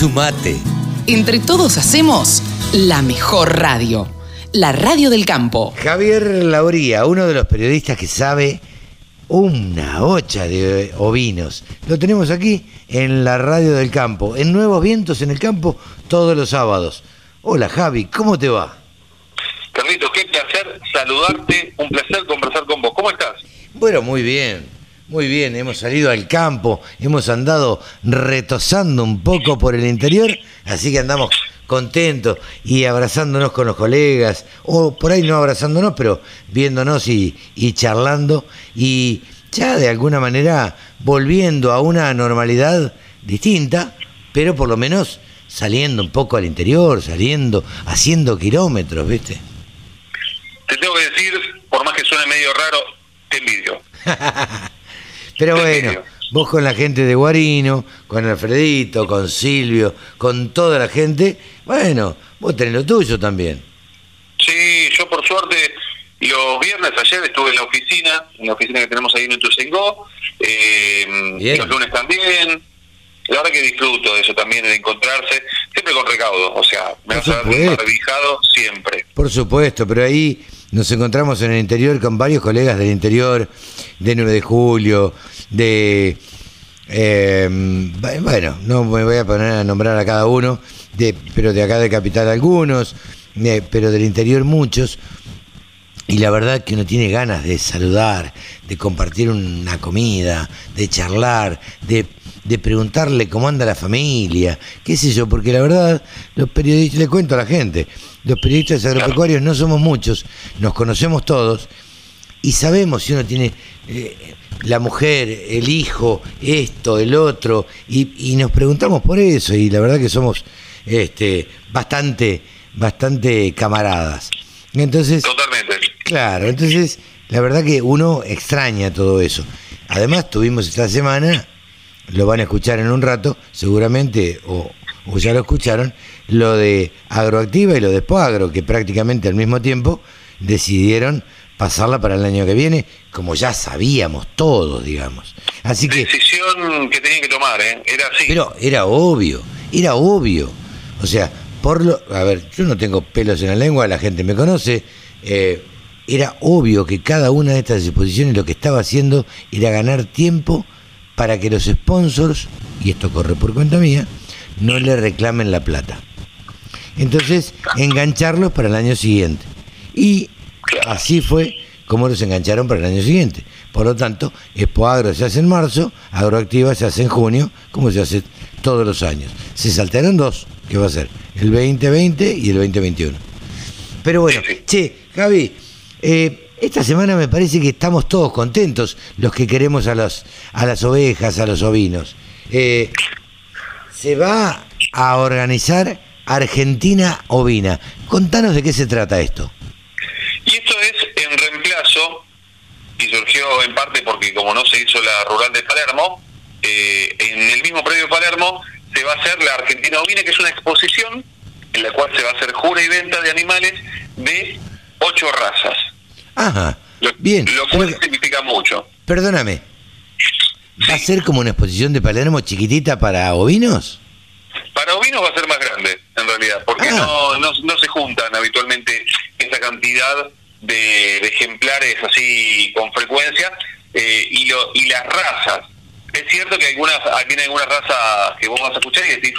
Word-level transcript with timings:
Sumate. 0.00 0.56
Entre 1.06 1.40
todos 1.40 1.76
hacemos 1.76 2.42
la 2.72 3.02
mejor 3.02 3.58
radio. 3.58 4.08
La 4.50 4.72
radio 4.72 5.10
del 5.10 5.26
campo. 5.26 5.74
Javier 5.76 6.22
Lauría, 6.22 7.04
uno 7.04 7.26
de 7.26 7.34
los 7.34 7.46
periodistas 7.46 7.98
que 7.98 8.06
sabe 8.06 8.62
una 9.28 10.02
hocha 10.02 10.48
de 10.48 10.94
ovinos. 10.96 11.64
Lo 11.86 11.98
tenemos 11.98 12.30
aquí 12.30 12.64
en 12.88 13.24
la 13.24 13.36
radio 13.36 13.72
del 13.72 13.90
campo, 13.90 14.36
en 14.36 14.54
Nuevos 14.54 14.82
Vientos 14.82 15.20
en 15.20 15.30
el 15.30 15.38
campo, 15.38 15.76
todos 16.08 16.34
los 16.34 16.48
sábados. 16.48 17.04
Hola 17.42 17.68
Javi, 17.68 18.06
¿cómo 18.06 18.38
te 18.38 18.48
va? 18.48 18.78
Carlitos, 19.72 20.10
qué 20.14 20.24
placer 20.24 20.80
saludarte, 20.94 21.74
un 21.76 21.90
placer 21.90 22.24
conversar 22.24 22.64
con 22.64 22.80
vos. 22.80 22.92
¿Cómo 22.96 23.10
estás? 23.10 23.34
Bueno, 23.74 24.00
muy 24.00 24.22
bien, 24.22 24.66
muy 25.10 25.26
bien. 25.26 25.56
Hemos 25.56 25.78
salido 25.78 26.10
al 26.10 26.28
campo, 26.28 26.80
hemos 27.00 27.28
andado 27.28 27.82
retosando 28.02 29.02
un 29.02 29.22
poco 29.22 29.58
por 29.58 29.74
el 29.74 29.84
interior, 29.84 30.30
así 30.64 30.92
que 30.92 31.00
andamos 31.00 31.30
contentos 31.66 32.38
y 32.64 32.84
abrazándonos 32.84 33.52
con 33.52 33.66
los 33.66 33.76
colegas, 33.76 34.46
o 34.64 34.96
por 34.96 35.12
ahí 35.12 35.22
no 35.22 35.36
abrazándonos, 35.36 35.94
pero 35.96 36.20
viéndonos 36.48 37.08
y, 37.08 37.36
y 37.54 37.72
charlando 37.72 38.44
y 38.74 39.22
ya 39.52 39.76
de 39.76 39.88
alguna 39.88 40.20
manera 40.20 40.76
volviendo 41.00 41.72
a 41.72 41.80
una 41.80 42.14
normalidad 42.14 42.94
distinta, 43.22 43.96
pero 44.32 44.54
por 44.54 44.68
lo 44.68 44.76
menos 44.76 45.20
saliendo 45.48 46.02
un 46.02 46.10
poco 46.10 46.36
al 46.36 46.44
interior, 46.44 47.02
saliendo, 47.02 47.64
haciendo 47.86 48.38
kilómetros, 48.38 49.08
¿viste? 49.08 49.38
Te 50.68 50.76
tengo 50.76 50.94
que 50.94 51.10
decir, 51.10 51.34
por 51.68 51.84
más 51.84 51.94
que 51.94 52.04
suene 52.04 52.26
medio 52.26 52.52
raro, 52.54 52.78
te 53.28 53.38
envidio. 53.38 53.80
Pero 55.40 55.56
bueno, 55.56 55.94
vos 56.32 56.50
con 56.50 56.62
la 56.62 56.74
gente 56.74 57.02
de 57.06 57.14
Guarino, 57.14 57.86
con 58.06 58.26
Alfredito, 58.26 59.06
con 59.06 59.26
Silvio, 59.26 59.94
con 60.18 60.50
toda 60.50 60.78
la 60.78 60.86
gente, 60.86 61.38
bueno, 61.64 62.14
vos 62.40 62.54
tenés 62.54 62.74
lo 62.74 62.84
tuyo 62.84 63.18
también. 63.18 63.64
Sí, 64.38 64.90
yo 64.90 65.08
por 65.08 65.26
suerte 65.26 65.56
los 66.20 66.60
viernes 66.60 66.90
ayer 66.94 67.24
estuve 67.24 67.48
en 67.48 67.56
la 67.56 67.62
oficina, 67.62 68.26
en 68.38 68.48
la 68.48 68.52
oficina 68.52 68.80
que 68.80 68.88
tenemos 68.88 69.14
ahí 69.14 69.24
en 69.24 69.32
Ituzaingó, 69.32 70.06
eh, 70.40 71.56
los 71.56 71.68
lunes 71.68 71.90
también. 71.90 72.62
La 73.28 73.36
verdad 73.36 73.52
que 73.52 73.62
disfruto 73.62 74.14
de 74.14 74.20
eso 74.20 74.34
también, 74.34 74.64
de 74.64 74.74
encontrarse, 74.74 75.42
siempre 75.72 75.94
con 75.94 76.06
recaudo, 76.06 76.52
o 76.52 76.64
sea, 76.64 76.94
me 77.06 77.16
vas 77.16 77.28
a 77.28 77.42
ver 77.44 77.76
barbijado 77.76 78.40
siempre. 78.52 79.06
Por 79.14 79.30
supuesto, 79.30 79.86
pero 79.86 80.04
ahí 80.04 80.44
nos 80.72 80.90
encontramos 80.92 81.40
en 81.42 81.52
el 81.52 81.60
interior 81.60 81.98
con 81.98 82.18
varios 82.18 82.42
colegas 82.42 82.78
del 82.78 82.90
interior, 82.90 83.48
de 84.00 84.16
9 84.16 84.32
de 84.32 84.40
julio, 84.40 85.14
de... 85.50 86.16
eh, 86.88 87.48
bueno, 88.22 88.56
no 88.64 88.82
me 88.84 89.04
voy 89.04 89.16
a 89.18 89.24
poner 89.24 89.52
a 89.52 89.64
nombrar 89.64 89.96
a 89.98 90.04
cada 90.04 90.26
uno, 90.26 90.58
de, 90.96 91.14
pero 91.34 91.52
de 91.52 91.62
acá 91.62 91.78
de 91.78 91.88
Capital 91.88 92.28
algunos, 92.28 92.96
eh, 93.36 93.62
pero 93.70 93.92
del 93.92 94.02
interior 94.02 94.42
muchos. 94.44 94.98
Y 96.06 96.18
la 96.18 96.30
verdad 96.30 96.64
que 96.64 96.74
uno 96.74 96.84
tiene 96.84 97.08
ganas 97.08 97.44
de 97.44 97.56
saludar, 97.56 98.34
de 98.66 98.76
compartir 98.76 99.30
una 99.30 99.78
comida, 99.78 100.50
de 100.74 100.88
charlar, 100.88 101.60
de, 101.86 102.04
de 102.42 102.58
preguntarle 102.58 103.28
cómo 103.28 103.46
anda 103.46 103.64
la 103.64 103.76
familia, 103.76 104.58
qué 104.82 104.96
sé 104.96 105.12
yo, 105.12 105.28
porque 105.28 105.52
la 105.52 105.62
verdad, 105.62 106.02
los 106.34 106.50
periodistas, 106.50 106.98
le 106.98 107.06
cuento 107.06 107.36
a 107.36 107.38
la 107.38 107.46
gente, 107.46 107.86
los 108.24 108.40
periodistas 108.40 108.84
agropecuarios 108.86 109.40
no 109.40 109.54
somos 109.54 109.78
muchos, 109.78 110.24
nos 110.58 110.74
conocemos 110.74 111.24
todos 111.24 111.68
y 112.42 112.52
sabemos 112.52 113.04
si 113.04 113.12
uno 113.12 113.24
tiene 113.24 113.52
eh, 113.88 114.34
la 114.62 114.78
mujer, 114.78 115.28
el 115.48 115.68
hijo, 115.68 116.22
esto, 116.40 116.98
el 116.98 117.14
otro, 117.14 117.66
y, 117.88 118.32
y 118.32 118.36
nos 118.36 118.50
preguntamos 118.50 119.02
por 119.02 119.18
eso, 119.18 119.54
y 119.54 119.70
la 119.70 119.80
verdad 119.80 119.98
que 119.98 120.08
somos 120.08 120.44
este, 120.86 121.48
bastante, 121.72 122.42
bastante 122.74 123.52
camaradas. 123.52 124.30
Entonces, 124.74 125.22
Totalmente. 125.22 125.74
Claro, 126.04 126.48
entonces 126.48 126.98
la 127.28 127.40
verdad 127.40 127.64
que 127.64 127.82
uno 127.82 128.22
extraña 128.24 128.92
todo 128.92 129.20
eso. 129.20 129.44
Además 129.88 130.30
tuvimos 130.30 130.68
esta 130.68 130.88
semana, 130.88 131.46
lo 132.08 132.26
van 132.26 132.40
a 132.40 132.44
escuchar 132.44 132.78
en 132.78 132.90
un 132.90 133.02
rato, 133.02 133.36
seguramente, 133.52 134.40
o, 134.46 134.70
o 135.06 135.18
ya 135.18 135.32
lo 135.32 135.40
escucharon, 135.40 135.94
lo 136.28 136.56
de 136.56 136.92
Agroactiva 137.08 137.76
y 137.76 137.80
lo 137.80 137.90
de 137.90 138.02
Poagro, 138.02 138.52
que 138.52 138.62
prácticamente 138.62 139.28
al 139.28 139.34
mismo 139.34 139.60
tiempo 139.60 140.00
decidieron 140.40 141.24
pasarla 141.60 142.00
para 142.00 142.14
el 142.14 142.24
año 142.24 142.46
que 142.46 142.54
viene, 142.54 142.86
como 143.10 143.34
ya 143.34 143.52
sabíamos 143.52 144.26
todos, 144.34 144.82
digamos. 144.82 145.34
Así 145.62 145.90
que, 145.90 146.06
Decisión 146.06 146.88
que 146.88 147.02
tenían 147.02 147.20
que 147.20 147.28
tomar, 147.28 147.60
¿eh? 147.60 147.82
Era 147.84 148.06
así. 148.06 148.24
pero 148.28 148.54
era 148.58 148.86
obvio, 148.86 149.42
era 149.70 149.94
obvio. 149.94 150.50
O 151.02 151.06
sea, 151.06 151.30
por 151.60 151.84
lo. 151.84 152.00
A 152.14 152.24
ver, 152.24 152.48
yo 152.56 152.64
no 152.64 152.78
tengo 152.78 153.02
pelos 153.02 153.42
en 153.42 153.48
la 153.48 153.56
lengua, 153.56 153.86
la 153.86 153.98
gente 153.98 154.24
me 154.24 154.34
conoce. 154.34 154.82
eh, 155.22 155.62
era 156.08 156.38
obvio 156.40 156.86
que 156.86 157.02
cada 157.02 157.30
una 157.30 157.52
de 157.52 157.58
estas 157.58 157.84
exposiciones 157.84 158.34
lo 158.34 158.46
que 158.46 158.52
estaba 158.52 158.80
haciendo 158.80 159.26
era 159.52 159.70
ganar 159.70 160.04
tiempo 160.06 160.64
para 161.14 161.38
que 161.38 161.50
los 161.50 161.64
sponsors, 161.64 162.48
y 162.82 162.92
esto 162.92 163.10
corre 163.10 163.34
por 163.34 163.52
cuenta 163.52 163.76
mía, 163.76 164.08
no 164.60 164.78
le 164.78 164.96
reclamen 164.96 165.50
la 165.50 165.62
plata. 165.62 166.00
Entonces, 166.96 167.52
engancharlos 167.76 168.50
para 168.50 168.68
el 168.68 168.74
año 168.74 168.96
siguiente. 168.96 169.44
Y 169.94 170.30
así 170.86 171.20
fue 171.20 171.56
como 171.86 172.08
los 172.08 172.22
engancharon 172.22 172.68
para 172.68 172.80
el 172.80 172.86
año 172.86 173.02
siguiente. 173.02 173.42
Por 173.72 173.84
lo 173.84 173.96
tanto, 173.96 174.32
Expo 174.54 174.88
Agro 174.88 175.12
se 175.12 175.24
hace 175.24 175.40
en 175.40 175.48
marzo, 175.48 175.92
Agroactiva 176.12 176.74
se 176.74 176.86
hace 176.86 177.02
en 177.02 177.08
junio, 177.08 177.50
como 177.72 177.90
se 177.90 178.00
hace 178.00 178.22
todos 178.62 178.86
los 178.86 179.02
años. 179.02 179.32
Se 179.54 179.70
saltaron 179.70 180.16
dos, 180.16 180.46
que 180.68 180.78
va 180.78 180.86
a 180.86 180.90
ser 180.90 181.08
el 181.34 181.50
2020 181.50 182.32
y 182.32 182.50
el 182.50 182.56
2021. 182.56 183.18
Pero 184.04 184.22
bueno, 184.22 184.40
che, 184.66 184.96
Javi, 185.14 185.52
eh, 186.00 186.50
esta 186.60 186.84
semana 186.84 187.16
me 187.16 187.26
parece 187.26 187.60
que 187.60 187.70
estamos 187.70 188.08
todos 188.08 188.32
contentos, 188.32 188.96
los 189.18 189.32
que 189.32 189.46
queremos 189.46 189.86
a, 189.86 189.94
los, 189.94 190.24
a 190.52 190.66
las 190.66 190.84
ovejas, 190.84 191.38
a 191.38 191.46
los 191.46 191.62
ovinos. 191.62 192.14
Eh, 192.52 192.90
se 193.92 194.14
va 194.14 194.64
a 194.92 195.16
organizar 195.16 196.00
Argentina 196.26 197.24
Ovina. 197.28 197.80
Contanos 198.06 198.54
de 198.54 198.62
qué 198.62 198.72
se 198.72 198.86
trata 198.86 199.20
esto. 199.20 199.50
Y 200.44 200.54
esto 200.54 200.74
es 200.80 201.24
en 201.24 201.38
reemplazo, 201.38 202.24
y 202.98 203.06
porque 204.02 204.32
como 204.34 204.52
no 204.54 204.64
se 204.64 204.78
hizo 204.80 205.00
la 205.02 205.24
rural 205.24 205.52
de 205.52 205.62
Palermo, 205.62 206.22
eh, 206.62 207.14
en 207.18 207.50
el 207.50 207.62
mismo 207.62 207.82
predio 207.84 208.02
de 208.04 208.08
Palermo 208.08 208.62
se 208.94 209.04
va 209.04 209.12
a 209.12 209.16
hacer 209.16 209.42
la 209.42 209.54
Argentina 209.54 210.00
Ovina, 210.00 210.22
que 210.22 210.30
es 210.30 210.38
una 210.38 210.48
exposición 210.50 211.24
en 211.72 211.82
la 211.82 211.90
cual 211.92 212.10
se 212.16 212.22
va 212.22 212.30
a 212.30 212.32
hacer 212.34 212.52
jura 212.52 212.82
y 212.82 212.88
venta 212.88 213.20
de 213.20 213.30
animales 213.30 213.74
de 214.16 214.58
ocho 214.98 215.30
razas. 215.32 215.76
Ajá, 216.34 216.78
Lo, 217.00 217.10
bien. 217.18 217.46
lo 217.54 217.68
cual 217.68 217.88
Pero- 217.88 218.00
significa 218.02 218.42
mucho. 218.42 218.86
Perdóname, 219.06 219.62
¿va 220.88 220.94
a 220.94 220.98
ser 220.98 221.22
como 221.22 221.40
una 221.40 221.50
exposición 221.50 221.92
de 221.92 222.00
Palermo 222.02 222.40
chiquitita 222.40 222.98
para 222.98 223.34
ovinos? 223.34 224.00
Para 224.74 224.94
ovinos 224.94 225.22
va 225.22 225.28
a 225.28 225.34
ser 225.34 225.46
más 225.48 225.58
grande, 225.58 225.98
en 226.16 226.26
realidad, 226.26 226.62
porque 226.64 226.88
Ah. 226.88 226.92
no, 226.96 227.38
no, 227.38 227.52
no 227.62 227.78
se 227.78 227.86
juntan 227.88 228.34
habitualmente 228.34 229.04
esa 229.38 229.58
cantidad 229.60 230.28
de, 230.60 230.74
de 231.22 231.28
ejemplares 231.28 231.96
así 232.02 232.72
con 232.76 232.92
frecuencia 232.92 233.50
eh, 233.94 234.28
y, 234.30 234.46
lo, 234.46 234.70
y 234.74 234.88
las 234.88 235.04
razas. 235.06 235.60
Es 236.12 236.24
cierto 236.28 236.58
que 236.58 236.66
algunas 236.66 236.98
tiene 237.28 237.44
algunas 237.44 237.66
razas 237.66 238.36
que 238.40 238.48
vos 238.48 238.60
vas 238.60 238.72
a 238.72 238.78
escuchar 238.78 239.04
y 239.06 239.16
decís, 239.16 239.34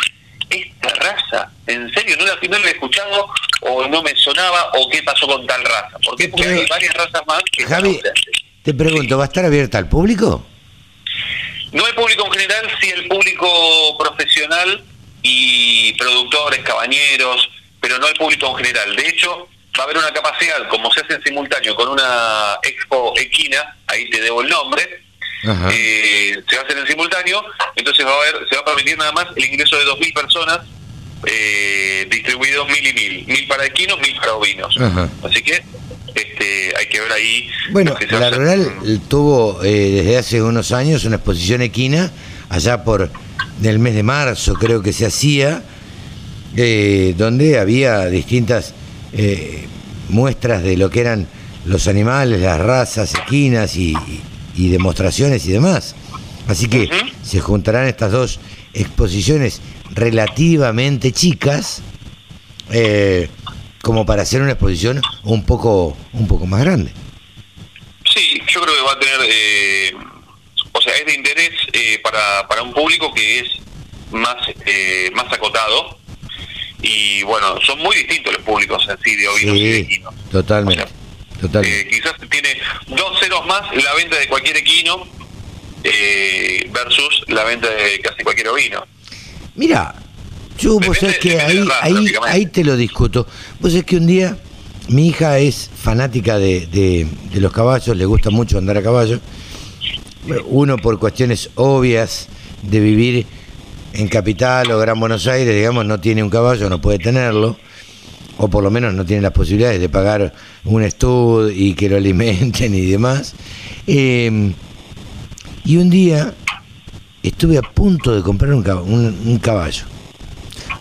esta 0.50 0.90
raza, 0.96 1.52
¿en 1.68 1.92
serio? 1.94 2.16
¿No 2.18 2.26
la, 2.26 2.36
no 2.36 2.60
la 2.60 2.68
he 2.68 2.72
escuchado 2.72 3.30
o 3.62 3.88
no 3.88 4.02
me 4.04 4.16
sonaba 4.16 4.72
o 4.76 4.90
qué 4.90 5.02
pasó 5.04 5.28
con 5.28 5.46
tal 5.48 5.64
raza? 5.64 5.98
¿Por 6.04 6.16
qué? 6.18 6.30
Porque 6.30 6.48
hay 6.48 6.66
varias 6.68 6.94
razas 6.94 7.22
más 7.26 7.42
que 7.52 7.66
Javi, 7.66 8.00
te 8.64 8.74
pregunto, 8.74 9.18
¿va 9.18 9.24
a 9.24 9.28
estar 9.28 9.46
abierta 9.46 9.78
al 9.78 9.90
público? 9.90 10.46
No 11.72 11.88
el 11.88 11.96
público 11.96 12.26
en 12.26 12.32
general, 12.34 12.70
sí 12.82 12.90
el 12.90 13.08
público 13.08 13.98
profesional 13.98 14.84
y 15.24 15.94
productores, 15.94 16.59
cabañeros, 16.59 17.50
pero 17.80 17.97
no 17.97 18.08
el 18.08 18.16
público 18.16 18.47
en 18.50 18.66
general. 18.66 18.96
De 18.96 19.08
hecho, 19.08 19.47
va 19.78 19.84
a 19.84 19.85
haber 19.85 19.97
una 19.97 20.12
capacidad, 20.12 20.68
como 20.70 20.91
se 20.91 21.02
hace 21.02 21.14
en 21.14 21.23
simultáneo 21.23 21.76
con 21.76 21.90
una 21.90 22.58
expo 22.64 23.14
equina, 23.18 23.78
ahí 23.88 24.09
te 24.09 24.22
debo 24.22 24.41
el 24.41 24.50
nombre, 24.50 25.03
eh, 25.44 26.41
se 26.47 26.56
va 26.56 26.62
a 26.62 26.66
hacer 26.66 26.78
en 26.78 26.88
simultáneo, 26.88 27.44
entonces 27.76 28.06
va 28.06 28.12
a 28.12 28.16
haber, 28.16 28.50
se 28.50 28.56
va 28.56 28.62
a 28.62 28.66
permitir 28.66 28.97
nada 28.97 29.12
más 29.12 29.28
el 29.35 29.46
ingreso 29.46 29.78
de 29.78 29.85
2.000 29.85 30.14
personas, 30.14 30.59
eh, 31.26 32.08
distribuidos 32.09 32.68
mil 32.68 32.88
y 32.88 32.94
mil, 32.94 33.28
mil 33.28 33.47
para 33.47 33.66
equinos, 33.66 34.00
mil 34.00 34.16
para 34.18 34.34
ovinos. 34.34 34.76
Ajá. 34.79 35.08
Así 35.23 35.44
que 35.44 35.64
este, 36.16 36.73
hay 36.78 36.88
que 36.88 37.00
ver 37.00 37.12
ahí. 37.12 37.47
Bueno, 37.72 37.96
que 37.96 38.08
la. 38.08 38.29
Rural 38.32 39.02
tuvo 39.08 39.64
eh, 39.64 40.02
desde 40.03 40.18
hace 40.18 40.41
unos 40.41 40.72
años 40.72 41.06
una 41.06 41.18
exposición 41.18 41.62
equina, 41.62 42.12
allá 42.50 42.84
por 42.84 43.09
el 43.64 43.79
mes 43.79 43.94
de 43.94 44.03
marzo 44.03 44.56
creo 44.56 44.82
que 44.82 44.94
se 44.94 45.06
hacía, 45.06 45.62
eh, 46.58 47.14
donde 47.18 47.59
había 47.59 48.06
distintas 48.08 48.73
eh, 49.13 49.67
muestras 50.09 50.63
de 50.63 50.78
lo 50.78 50.90
que 50.90 51.02
eran 51.02 51.28
los 51.66 51.87
animales, 51.87 52.41
las 52.41 52.59
razas 52.59 53.13
equinas 53.16 53.75
y, 53.75 53.91
y- 53.93 54.22
y 54.55 54.69
demostraciones 54.69 55.46
y 55.46 55.52
demás. 55.52 55.96
Así 56.47 56.67
que 56.67 56.90
se 57.23 57.40
juntarán 57.40 57.87
estas 57.87 58.11
dos 58.11 58.40
exposiciones 58.73 59.61
relativamente 59.91 61.11
chicas 61.11 61.81
eh, 62.72 63.29
como 63.81 64.05
para 64.05 64.23
hacer 64.23 64.41
una 64.41 64.52
exposición 64.52 65.02
un 65.23 65.43
poco, 65.46 65.96
un 66.13 66.28
poco 66.28 66.46
más 66.46 66.61
grande. 66.61 66.91
Sí, 68.13 68.41
yo 68.47 68.61
creo 68.61 68.75
que 68.75 68.81
va 68.81 68.91
a 68.93 68.99
tener, 68.99 69.19
eh, 69.29 69.93
o 70.73 70.81
sea, 70.81 70.93
es 70.96 71.05
de 71.05 71.13
interés 71.16 71.52
eh, 71.73 71.99
para, 72.03 72.47
para 72.47 72.61
un 72.63 72.73
público 72.73 73.13
que 73.13 73.40
es 73.40 73.47
más, 74.11 74.35
eh, 74.66 75.09
más 75.16 75.31
acotado. 75.31 75.97
Y 76.82 77.24
bueno, 77.24 77.60
son 77.66 77.80
muy 77.80 77.96
distintos 77.96 78.34
los 78.34 78.42
públicos 78.44 78.86
en 78.90 78.98
sí 79.04 79.16
de 79.16 79.28
ovinos 79.28 79.56
y 79.58 79.64
de 79.64 79.78
equinos. 79.80 80.14
totalmente. 80.32 80.84
O 80.84 80.88
sea, 80.88 81.40
totalmente. 81.42 81.82
Eh, 81.82 81.88
quizás 81.90 82.14
tiene 82.30 82.58
dos 82.88 83.20
ceros 83.20 83.46
más 83.46 83.62
la 83.76 83.94
venta 83.94 84.18
de 84.18 84.28
cualquier 84.28 84.58
equino 84.58 85.08
eh, 85.84 86.70
versus 86.74 87.24
la 87.28 87.44
venta 87.44 87.70
de 87.70 88.00
casi 88.02 88.24
cualquier 88.24 88.48
ovino. 88.50 88.84
Mira, 89.56 89.96
yo 90.58 90.80
vos 90.80 90.98
sabés 90.98 91.20
que 91.20 91.40
ahí, 91.40 91.60
raza, 91.64 91.80
ahí, 91.86 92.06
ahí 92.28 92.46
te 92.48 92.64
lo 92.64 92.76
discuto. 92.76 93.28
Vos 93.60 93.72
sabés 93.72 93.86
que 93.86 93.98
un 93.98 94.08
día 94.08 94.38
mi 94.88 95.08
hija 95.10 95.38
es 95.40 95.70
fanática 95.76 96.38
de, 96.40 96.66
de- 96.68 97.08
de 97.32 97.40
los 97.42 97.52
caballos, 97.54 97.96
le 97.96 98.06
gusta 98.06 98.30
mucho 98.30 98.58
andar 98.58 98.78
a 98.78 98.84
caballo. 98.84 99.20
Uno 100.46 100.78
por 100.78 101.00
cuestiones 101.00 101.50
obvias 101.56 102.28
de 102.62 102.80
vivir 102.80 103.26
en 103.93 104.08
Capital 104.08 104.72
o 104.72 104.79
Gran 104.79 104.99
Buenos 104.99 105.28
Aires, 105.28 105.53
digamos, 105.55 105.85
no 105.85 105.99
tiene 105.99 106.23
un 106.23 106.29
caballo, 106.29 106.70
no 106.70 106.79
puede 106.82 106.99
tenerlo. 106.99 107.58
O 108.38 108.47
por 108.47 108.64
lo 108.64 108.72
menos 108.72 108.93
no 108.93 109.05
tiene 109.05 109.22
las 109.22 109.34
posibilidades 109.34 109.79
de 109.79 109.90
pagar 109.90 110.34
un 110.64 110.82
estudio 110.84 111.52
y 111.52 111.73
que 111.76 111.90
lo 111.90 111.97
alimenten 111.97 112.73
y 112.73 112.82
demás. 112.82 113.34
Eh, 113.85 114.53
y 115.64 115.78
un 115.78 115.90
día 115.90 116.34
estuve 117.22 117.58
a 117.58 117.61
punto 117.61 118.16
de 118.16 118.23
comprar 118.23 118.53
un, 118.53 118.64
cab- 118.64 118.84
un- 118.84 119.16
un 119.26 119.38
caballo. 119.38 119.84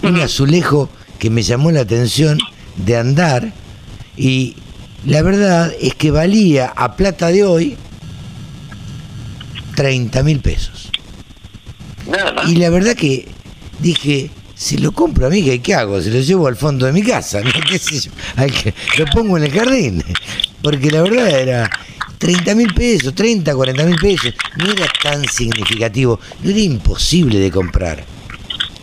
Un 0.02 0.18
azulejo 0.20 0.88
que 1.18 1.28
me 1.28 1.42
llamó 1.42 1.70
la 1.70 1.80
atención 1.80 2.38
de 2.76 2.96
andar 2.96 3.52
y 4.16 4.56
la 5.04 5.20
verdad 5.20 5.70
es 5.80 5.94
que 5.94 6.10
valía 6.10 6.72
a 6.74 6.96
plata 6.96 7.28
de 7.28 7.44
hoy 7.44 7.76
30 9.76 10.22
mil 10.22 10.40
pesos. 10.40 10.89
Nada 12.08 12.32
más. 12.32 12.49
Y 12.49 12.56
la 12.56 12.70
verdad 12.70 12.94
que 12.97 13.26
dije, 13.79 14.31
si 14.55 14.79
lo 14.79 14.93
compro 14.93 15.26
a 15.26 15.31
mí, 15.31 15.58
¿qué, 15.61 15.75
hago? 15.75 16.00
Se 16.00 16.11
lo 16.11 16.20
llevo 16.20 16.47
al 16.47 16.56
fondo 16.56 16.87
de 16.87 16.93
mi 16.93 17.02
casa, 17.02 17.41
¿no? 17.41 17.50
¿Qué 17.69 17.79
sé 17.79 18.00
yo? 18.00 18.11
Al 18.37 18.52
que- 18.52 18.75
lo 18.99 19.06
pongo 19.06 19.37
en 19.38 19.44
el 19.44 19.52
jardín. 19.52 20.02
Porque 20.62 20.91
la 20.91 21.02
verdad 21.02 21.29
era 21.31 21.70
30 22.19 22.55
mil 22.55 22.73
pesos, 22.75 23.14
30, 23.14 23.55
40 23.55 23.85
mil 23.85 23.97
pesos. 23.97 24.35
No 24.56 24.70
era 24.70 24.87
tan 25.02 25.25
significativo, 25.26 26.20
no 26.43 26.50
era 26.50 26.58
imposible 26.61 27.38
de 27.38 27.50
comprar. 27.50 28.05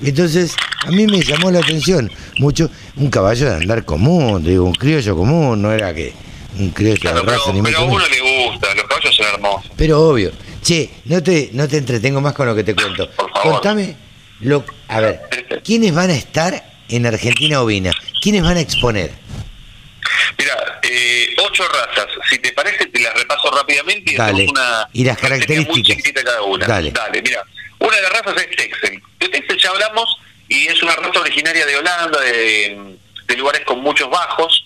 Entonces, 0.01 0.55
a 0.85 0.91
mí 0.91 1.07
me 1.07 1.21
llamó 1.21 1.49
la 1.51 1.59
atención 1.59 2.11
mucho 2.37 2.69
un 2.97 3.09
caballo 3.09 3.49
de 3.49 3.55
andar 3.55 3.83
común, 3.83 4.43
digo, 4.43 4.63
un 4.63 4.73
criollo 4.73 5.15
común, 5.15 5.59
no 5.61 5.71
era 5.71 5.93
que 5.93 6.13
un 6.59 6.69
criollo 6.69 6.99
Claro, 7.01 7.21
de 7.21 7.25
raza 7.25 7.41
pero, 7.47 7.53
ni 7.57 7.61
pero 7.63 7.77
a 7.79 7.83
uno 7.85 8.03
le 8.07 8.47
gusta, 8.49 8.73
los 8.75 8.85
caballos 8.85 9.15
son 9.15 9.25
hermosos. 9.33 9.71
Pero 9.75 9.99
obvio. 10.09 10.31
Che, 10.67 10.89
no 11.05 11.23
te, 11.23 11.49
no 11.53 11.65
te 11.65 11.77
entretengo 11.77 12.19
más 12.19 12.33
con 12.33 12.45
lo 12.45 12.53
que 12.53 12.61
te 12.65 12.75
cuento. 12.75 13.09
Por 13.11 13.31
favor. 13.31 13.51
Contame, 13.53 13.95
lo, 14.41 14.65
a 14.89 14.99
ver, 14.99 15.21
¿quiénes 15.63 15.95
van 15.95 16.09
a 16.09 16.13
estar 16.13 16.61
en 16.89 17.05
Argentina 17.05 17.61
Ovina? 17.61 17.91
¿Quiénes 18.21 18.43
van 18.43 18.57
a 18.57 18.59
exponer? 18.59 19.11
Mira, 20.37 20.79
eh, 20.83 21.33
ocho 21.37 21.63
razas. 21.69 22.07
Si 22.29 22.37
te 22.39 22.51
parece, 22.51 22.85
te 22.87 22.99
las 22.99 23.13
repaso 23.13 23.49
rápidamente 23.49 24.11
y 24.11 24.15
Dale. 24.17 24.45
una 24.49 24.89
Y 24.91 25.05
las 25.05 25.15
muy 25.17 25.29
características. 25.29 26.23
cada 26.25 26.41
una. 26.41 26.67
Dale. 26.67 26.91
mira. 27.23 27.41
Una 27.79 27.95
de 27.95 28.01
las 28.01 28.11
razas 28.11 28.35
es 28.37 28.55
Texel. 28.57 29.01
De 29.19 29.29
Texel 29.29 29.57
ya 29.63 29.69
hablamos 29.69 30.17
y 30.49 30.67
es 30.67 30.83
una 30.83 30.95
raza 30.95 31.17
originaria 31.21 31.65
de 31.65 31.77
Holanda, 31.77 32.19
de, 32.19 32.97
de 33.25 33.35
lugares 33.37 33.61
con 33.65 33.79
muchos 33.79 34.09
bajos. 34.09 34.65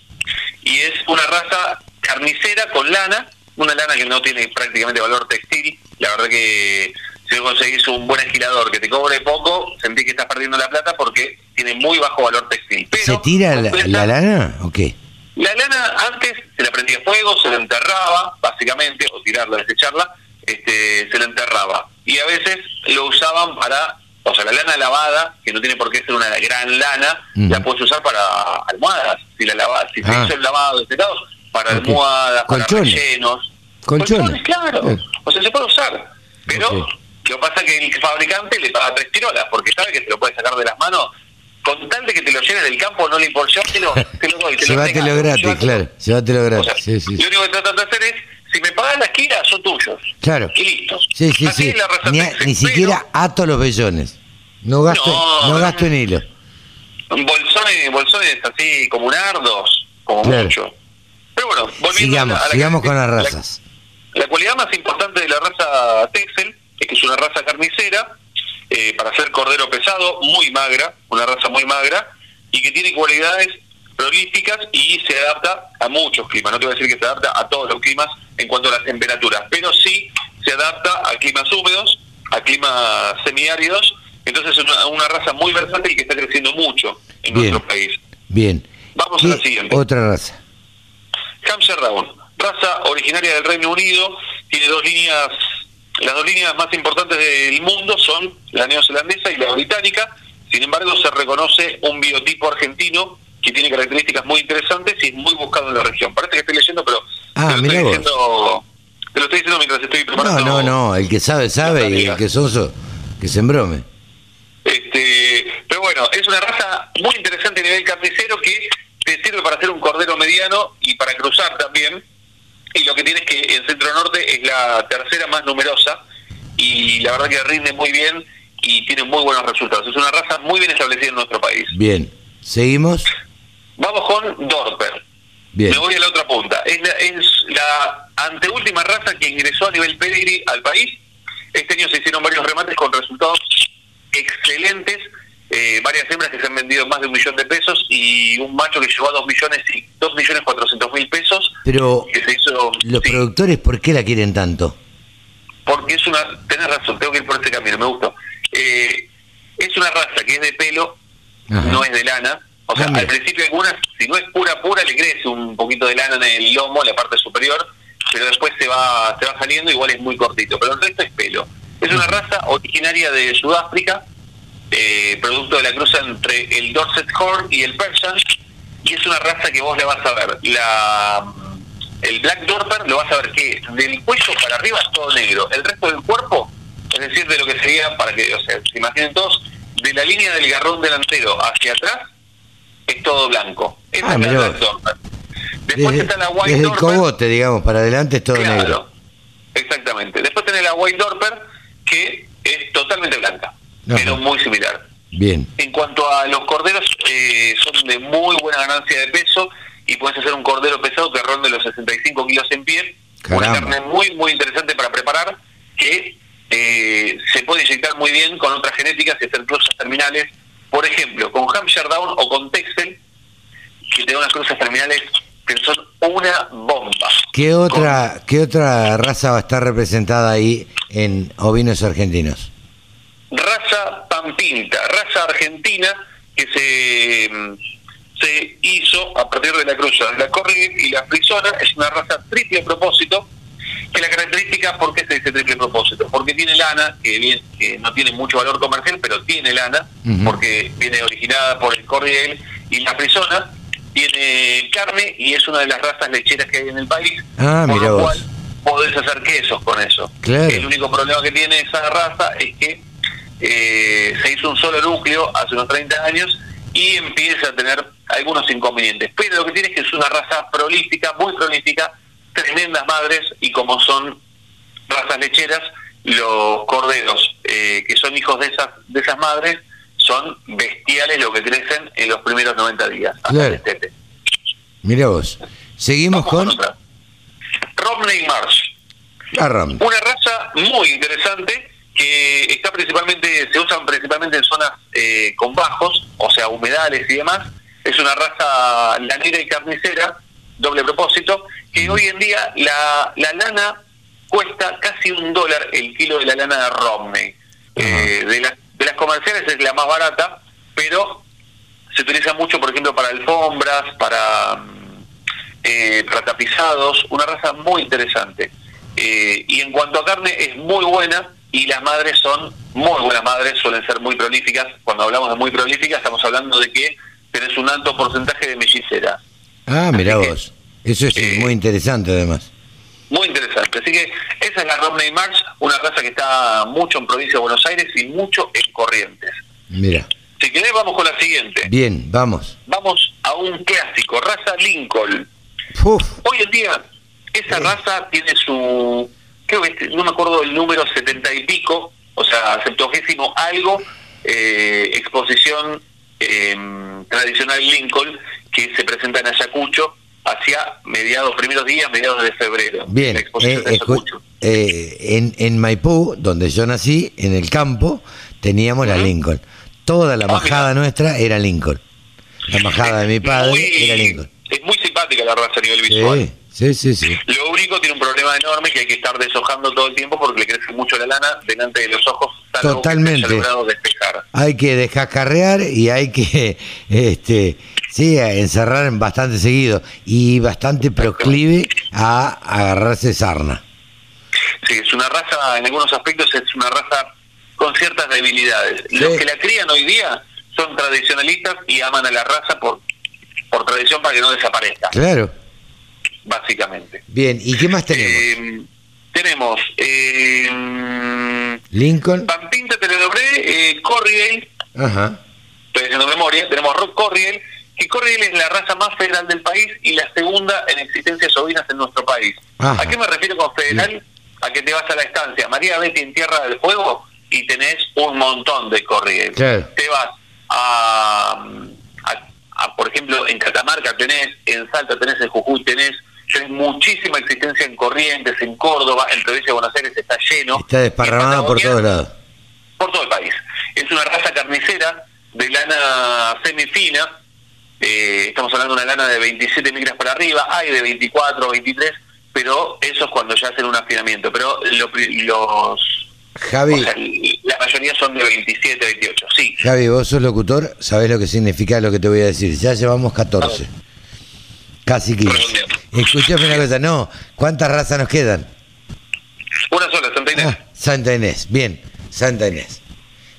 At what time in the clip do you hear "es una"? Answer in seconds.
0.78-1.22, 66.94-67.16, 84.56-84.86, 116.12-116.38, 129.88-130.10, 155.94-156.18, 159.58-159.90, 171.80-172.06, 178.94-179.18, 241.60-241.90, 255.34-255.58, 269.80-270.08, 297.84-298.14, 394.78-395.08, 396.34-396.70, 443.74-444.04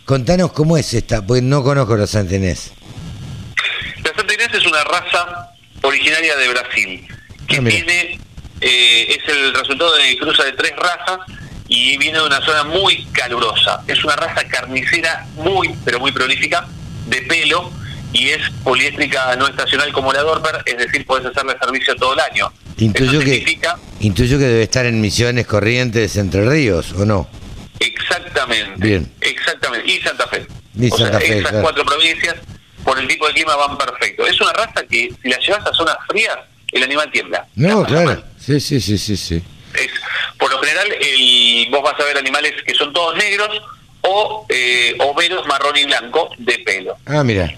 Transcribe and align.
Contanos 0.03 0.51
cómo 0.51 0.77
es 0.77 0.91
esta, 0.95 1.21
pues 1.21 1.43
no 1.43 1.61
conozco 1.63 1.95
la 1.95 2.07
Santa 2.07 2.33
Inés. 2.37 2.71
La 4.03 4.11
Santa 4.15 4.33
Inés 4.33 4.47
es 4.51 4.65
una 4.65 4.83
raza 4.83 5.51
originaria 5.83 6.35
de 6.37 6.47
Brasil, 6.49 7.07
que 7.47 7.57
Ah, 7.57 7.63
tiene, 7.69 8.19
eh, 8.61 9.15
es 9.15 9.29
el 9.31 9.53
resultado 9.53 9.93
de 9.95 10.17
cruza 10.17 10.45
de 10.45 10.53
tres 10.53 10.73
razas 10.75 11.19
y 11.67 11.97
viene 11.97 12.17
de 12.17 12.25
una 12.25 12.41
zona 12.41 12.63
muy 12.63 13.05
calurosa. 13.11 13.83
Es 13.87 14.03
una 14.03 14.15
raza 14.15 14.43
carnicera 14.47 15.27
muy, 15.35 15.69
pero 15.85 15.99
muy 15.99 16.11
prolífica, 16.11 16.65
de 17.05 17.21
pelo, 17.21 17.71
y 18.13 18.29
es 18.29 18.49
poliéstrica 18.63 19.35
no 19.35 19.47
estacional 19.47 19.91
como 19.91 20.13
la 20.13 20.21
Dorper, 20.21 20.61
es 20.65 20.77
decir, 20.77 21.05
puedes 21.05 21.25
hacerle 21.25 21.57
servicio 21.59 21.95
todo 21.95 22.13
el 22.13 22.19
año. 22.19 22.51
Intuyo 22.77 23.11
Eso 23.11 23.19
que, 23.19 23.25
significa 23.25 23.77
intuyo 23.99 24.37
que 24.37 24.45
debe 24.45 24.63
estar 24.63 24.85
en 24.85 25.01
Misiones, 25.01 25.47
Corrientes, 25.47 26.15
Entre 26.17 26.47
Ríos, 26.47 26.93
¿o 26.93 27.05
no? 27.05 27.27
Exactamente. 27.79 28.75
Bien. 28.77 29.11
Exactamente. 29.21 29.91
Y 29.91 29.99
Santa 30.01 30.27
Fe. 30.27 30.45
Y 30.79 30.91
o 30.91 30.97
Santa 30.97 31.19
sea, 31.19 31.27
Fe, 31.27 31.37
esas 31.39 31.49
claro. 31.49 31.63
cuatro 31.63 31.85
provincias, 31.85 32.35
por 32.83 32.99
el 32.99 33.07
tipo 33.07 33.27
de 33.27 33.33
clima, 33.33 33.55
van 33.55 33.77
perfecto. 33.77 34.25
Es 34.25 34.39
una 34.41 34.53
raza 34.53 34.83
que, 34.89 35.11
si 35.21 35.29
la 35.29 35.39
llevas 35.39 35.65
a 35.65 35.73
zonas 35.73 35.97
frías, 36.07 36.37
el 36.71 36.83
animal 36.83 37.11
tiembla. 37.11 37.45
La 37.55 37.69
No, 37.69 37.85
claro. 37.85 38.23
Sí, 38.39 38.59
sí, 38.59 38.79
sí, 38.79 38.97
sí, 38.97 39.17
sí. 39.17 39.41
Es, 39.73 39.91
por 40.37 40.51
lo 40.51 40.59
general, 40.59 40.87
el, 40.99 41.67
vos 41.71 41.81
vas 41.83 41.99
a 41.99 42.03
ver 42.03 42.17
animales 42.17 42.53
que 42.65 42.73
son 42.75 42.93
todos 42.93 43.15
negros 43.17 43.49
o 44.01 44.45
eh, 44.49 44.95
overos 44.99 45.45
marrón 45.47 45.77
y 45.77 45.85
blanco 45.85 46.29
de 46.37 46.59
pelo. 46.59 46.97
Ah, 47.05 47.23
mira. 47.23 47.55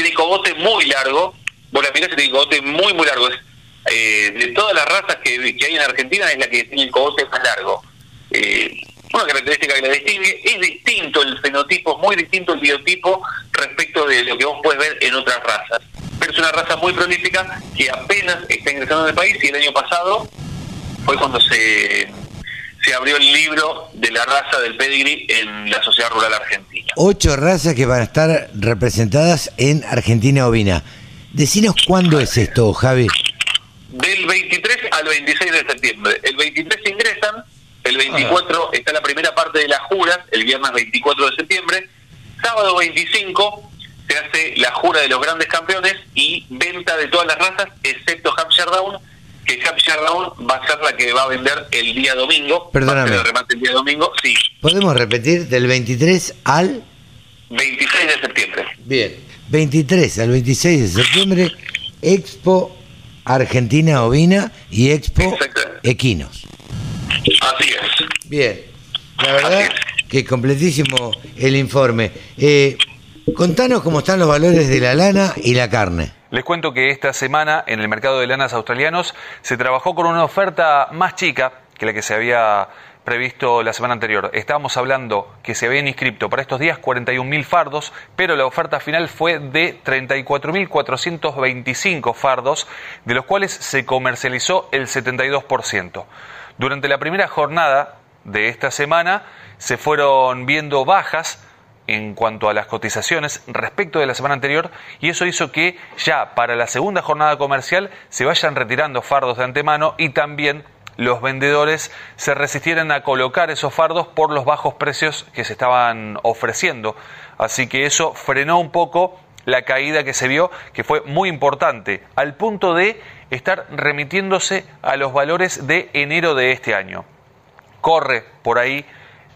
Tiene 0.00 0.14
cogote 0.14 0.54
muy 0.54 0.86
largo. 0.86 1.34
Vos 1.70 1.84
la 1.84 1.90
mirás 1.92 2.16
tiene 2.16 2.30
cogote 2.30 2.60
muy, 2.62 2.92
muy 2.94 3.06
largo. 3.06 3.28
Es, 3.28 3.38
eh, 3.92 4.32
de 4.36 4.46
todas 4.48 4.74
las 4.74 4.84
razas 4.86 5.16
que, 5.22 5.32
hay 5.32 5.76
en 5.76 5.82
Argentina, 5.82 6.30
es 6.30 6.38
la 6.38 6.48
que 6.48 6.64
tiene 6.64 6.84
el 6.84 6.90
cogote 6.90 7.26
más 7.26 7.42
largo. 7.42 7.82
Eh, 8.30 8.82
una 9.12 9.26
característica 9.26 9.74
que 9.74 9.82
la 9.82 9.88
distingue 9.88 10.40
es 10.44 10.60
distinto 10.60 11.22
el 11.22 11.38
fenotipo, 11.40 11.98
muy 11.98 12.14
distinto 12.16 12.52
el 12.52 12.60
biotipo 12.60 13.22
respecto 13.52 14.06
de 14.06 14.24
lo 14.24 14.38
que 14.38 14.44
vos 14.44 14.60
puedes 14.62 14.78
ver 14.78 14.98
en 15.00 15.14
otras 15.14 15.42
razas. 15.42 15.82
Pero 16.18 16.32
es 16.32 16.38
una 16.38 16.52
raza 16.52 16.76
muy 16.76 16.92
prolífica 16.92 17.60
que 17.76 17.90
apenas 17.90 18.38
está 18.48 18.70
ingresando 18.70 19.04
en 19.04 19.10
el 19.10 19.14
país 19.14 19.36
y 19.42 19.48
el 19.48 19.56
año 19.56 19.72
pasado 19.72 20.28
fue 21.04 21.16
cuando 21.16 21.40
se, 21.40 22.08
se 22.84 22.94
abrió 22.94 23.16
el 23.16 23.32
libro 23.32 23.88
de 23.94 24.12
la 24.12 24.24
raza 24.24 24.60
del 24.60 24.76
pedigree 24.76 25.26
en 25.28 25.70
la 25.70 25.82
Sociedad 25.82 26.10
Rural 26.10 26.34
Argentina. 26.34 26.69
Ocho 26.96 27.36
razas 27.36 27.74
que 27.74 27.86
van 27.86 28.00
a 28.00 28.04
estar 28.04 28.50
representadas 28.54 29.52
en 29.56 29.84
Argentina 29.84 30.46
Ovina. 30.46 30.82
Decinos 31.32 31.74
cuándo 31.86 32.18
es 32.20 32.36
esto, 32.36 32.72
Javi. 32.72 33.06
Del 33.90 34.26
23 34.26 34.78
al 34.90 35.04
26 35.04 35.52
de 35.52 35.58
septiembre. 35.58 36.20
El 36.22 36.36
23 36.36 36.80
ingresan, 36.90 37.44
el 37.84 37.96
24 37.96 38.72
está 38.72 38.92
la 38.92 39.00
primera 39.00 39.34
parte 39.34 39.60
de 39.60 39.68
las 39.68 39.80
juras, 39.80 40.18
el 40.30 40.44
viernes 40.44 40.72
24 40.72 41.30
de 41.30 41.36
septiembre. 41.36 41.88
Sábado 42.42 42.76
25 42.76 43.70
se 44.08 44.18
hace 44.18 44.54
la 44.56 44.72
jura 44.72 45.00
de 45.00 45.08
los 45.08 45.20
grandes 45.20 45.48
campeones 45.48 45.94
y 46.14 46.46
venta 46.50 46.96
de 46.96 47.06
todas 47.08 47.26
las 47.26 47.38
razas, 47.38 47.68
excepto 47.82 48.34
Hampshire 48.36 48.70
Down, 48.70 48.98
que 49.56 49.92
Down 49.96 50.48
va 50.48 50.56
a 50.56 50.66
ser 50.66 50.78
la 50.80 50.96
que 50.96 51.12
va 51.12 51.22
a 51.22 51.28
vender 51.28 51.66
el 51.70 51.94
día 51.94 52.14
domingo. 52.14 52.70
Perdóname. 52.70 53.10
Va 53.10 53.20
a 53.20 53.24
remate 53.24 53.54
el 53.54 53.60
día 53.60 53.72
domingo, 53.72 54.12
sí, 54.22 54.34
¿Podemos 54.60 54.94
repetir 54.96 55.48
del 55.48 55.66
23 55.66 56.34
al... 56.44 56.82
26 57.50 58.06
de 58.06 58.20
septiembre. 58.20 58.66
Bien. 58.84 59.16
23 59.48 60.18
al 60.20 60.30
26 60.30 60.80
de 60.94 61.02
septiembre, 61.02 61.52
Expo 62.02 62.76
Argentina 63.24 64.04
Ovina 64.04 64.52
y 64.70 64.90
Expo 64.90 65.22
Exacto. 65.22 65.60
Equinos. 65.82 66.46
Así 67.08 67.70
es. 67.70 68.28
Bien. 68.28 68.60
La 69.18 69.32
verdad 69.32 69.70
que 70.08 70.24
completísimo 70.24 71.12
el 71.36 71.56
informe. 71.56 72.12
Eh, 72.36 72.76
contanos 73.34 73.82
cómo 73.82 74.00
están 74.00 74.18
los 74.18 74.28
valores 74.28 74.68
de 74.68 74.80
la 74.80 74.94
lana 74.94 75.34
y 75.42 75.54
la 75.54 75.68
carne. 75.68 76.19
Les 76.30 76.44
cuento 76.44 76.72
que 76.72 76.90
esta 76.90 77.12
semana 77.12 77.64
en 77.66 77.80
el 77.80 77.88
mercado 77.88 78.20
de 78.20 78.28
lanas 78.28 78.52
australianos 78.52 79.16
se 79.42 79.56
trabajó 79.56 79.96
con 79.96 80.06
una 80.06 80.22
oferta 80.22 80.86
más 80.92 81.16
chica 81.16 81.54
que 81.76 81.86
la 81.86 81.92
que 81.92 82.02
se 82.02 82.14
había 82.14 82.68
previsto 83.02 83.64
la 83.64 83.72
semana 83.72 83.94
anterior. 83.94 84.30
Estábamos 84.32 84.76
hablando 84.76 85.34
que 85.42 85.56
se 85.56 85.66
habían 85.66 85.88
inscrito 85.88 86.30
para 86.30 86.42
estos 86.42 86.60
días 86.60 86.80
41.000 86.80 87.42
fardos, 87.42 87.92
pero 88.14 88.36
la 88.36 88.46
oferta 88.46 88.78
final 88.78 89.08
fue 89.08 89.40
de 89.40 89.82
34.425 89.82 92.14
fardos, 92.14 92.68
de 93.04 93.14
los 93.14 93.24
cuales 93.24 93.50
se 93.50 93.84
comercializó 93.84 94.68
el 94.70 94.86
72%. 94.86 96.04
Durante 96.58 96.86
la 96.86 96.98
primera 96.98 97.26
jornada 97.26 97.96
de 98.22 98.48
esta 98.48 98.70
semana 98.70 99.24
se 99.58 99.78
fueron 99.78 100.46
viendo 100.46 100.84
bajas 100.84 101.44
en 101.90 102.14
cuanto 102.14 102.48
a 102.48 102.54
las 102.54 102.66
cotizaciones 102.66 103.42
respecto 103.46 103.98
de 103.98 104.06
la 104.06 104.14
semana 104.14 104.34
anterior 104.34 104.70
y 105.00 105.08
eso 105.08 105.26
hizo 105.26 105.50
que 105.52 105.78
ya 105.98 106.34
para 106.34 106.56
la 106.56 106.66
segunda 106.66 107.02
jornada 107.02 107.36
comercial 107.36 107.90
se 108.08 108.24
vayan 108.24 108.54
retirando 108.54 109.02
fardos 109.02 109.38
de 109.38 109.44
antemano 109.44 109.94
y 109.98 110.10
también 110.10 110.64
los 110.96 111.22
vendedores 111.22 111.90
se 112.16 112.34
resistieran 112.34 112.92
a 112.92 113.02
colocar 113.02 113.50
esos 113.50 113.72
fardos 113.72 114.06
por 114.08 114.30
los 114.30 114.44
bajos 114.44 114.74
precios 114.74 115.26
que 115.32 115.44
se 115.44 115.54
estaban 115.54 116.18
ofreciendo. 116.22 116.94
Así 117.38 117.68
que 117.68 117.86
eso 117.86 118.12
frenó 118.12 118.60
un 118.60 118.70
poco 118.70 119.18
la 119.46 119.62
caída 119.62 120.04
que 120.04 120.12
se 120.12 120.28
vio, 120.28 120.50
que 120.72 120.84
fue 120.84 121.00
muy 121.02 121.28
importante, 121.28 122.02
al 122.16 122.34
punto 122.34 122.74
de 122.74 123.00
estar 123.30 123.66
remitiéndose 123.70 124.64
a 124.82 124.96
los 124.96 125.12
valores 125.12 125.66
de 125.66 125.88
enero 125.94 126.34
de 126.34 126.52
este 126.52 126.74
año. 126.74 127.04
Corre 127.80 128.24
por 128.42 128.58
ahí 128.58 128.84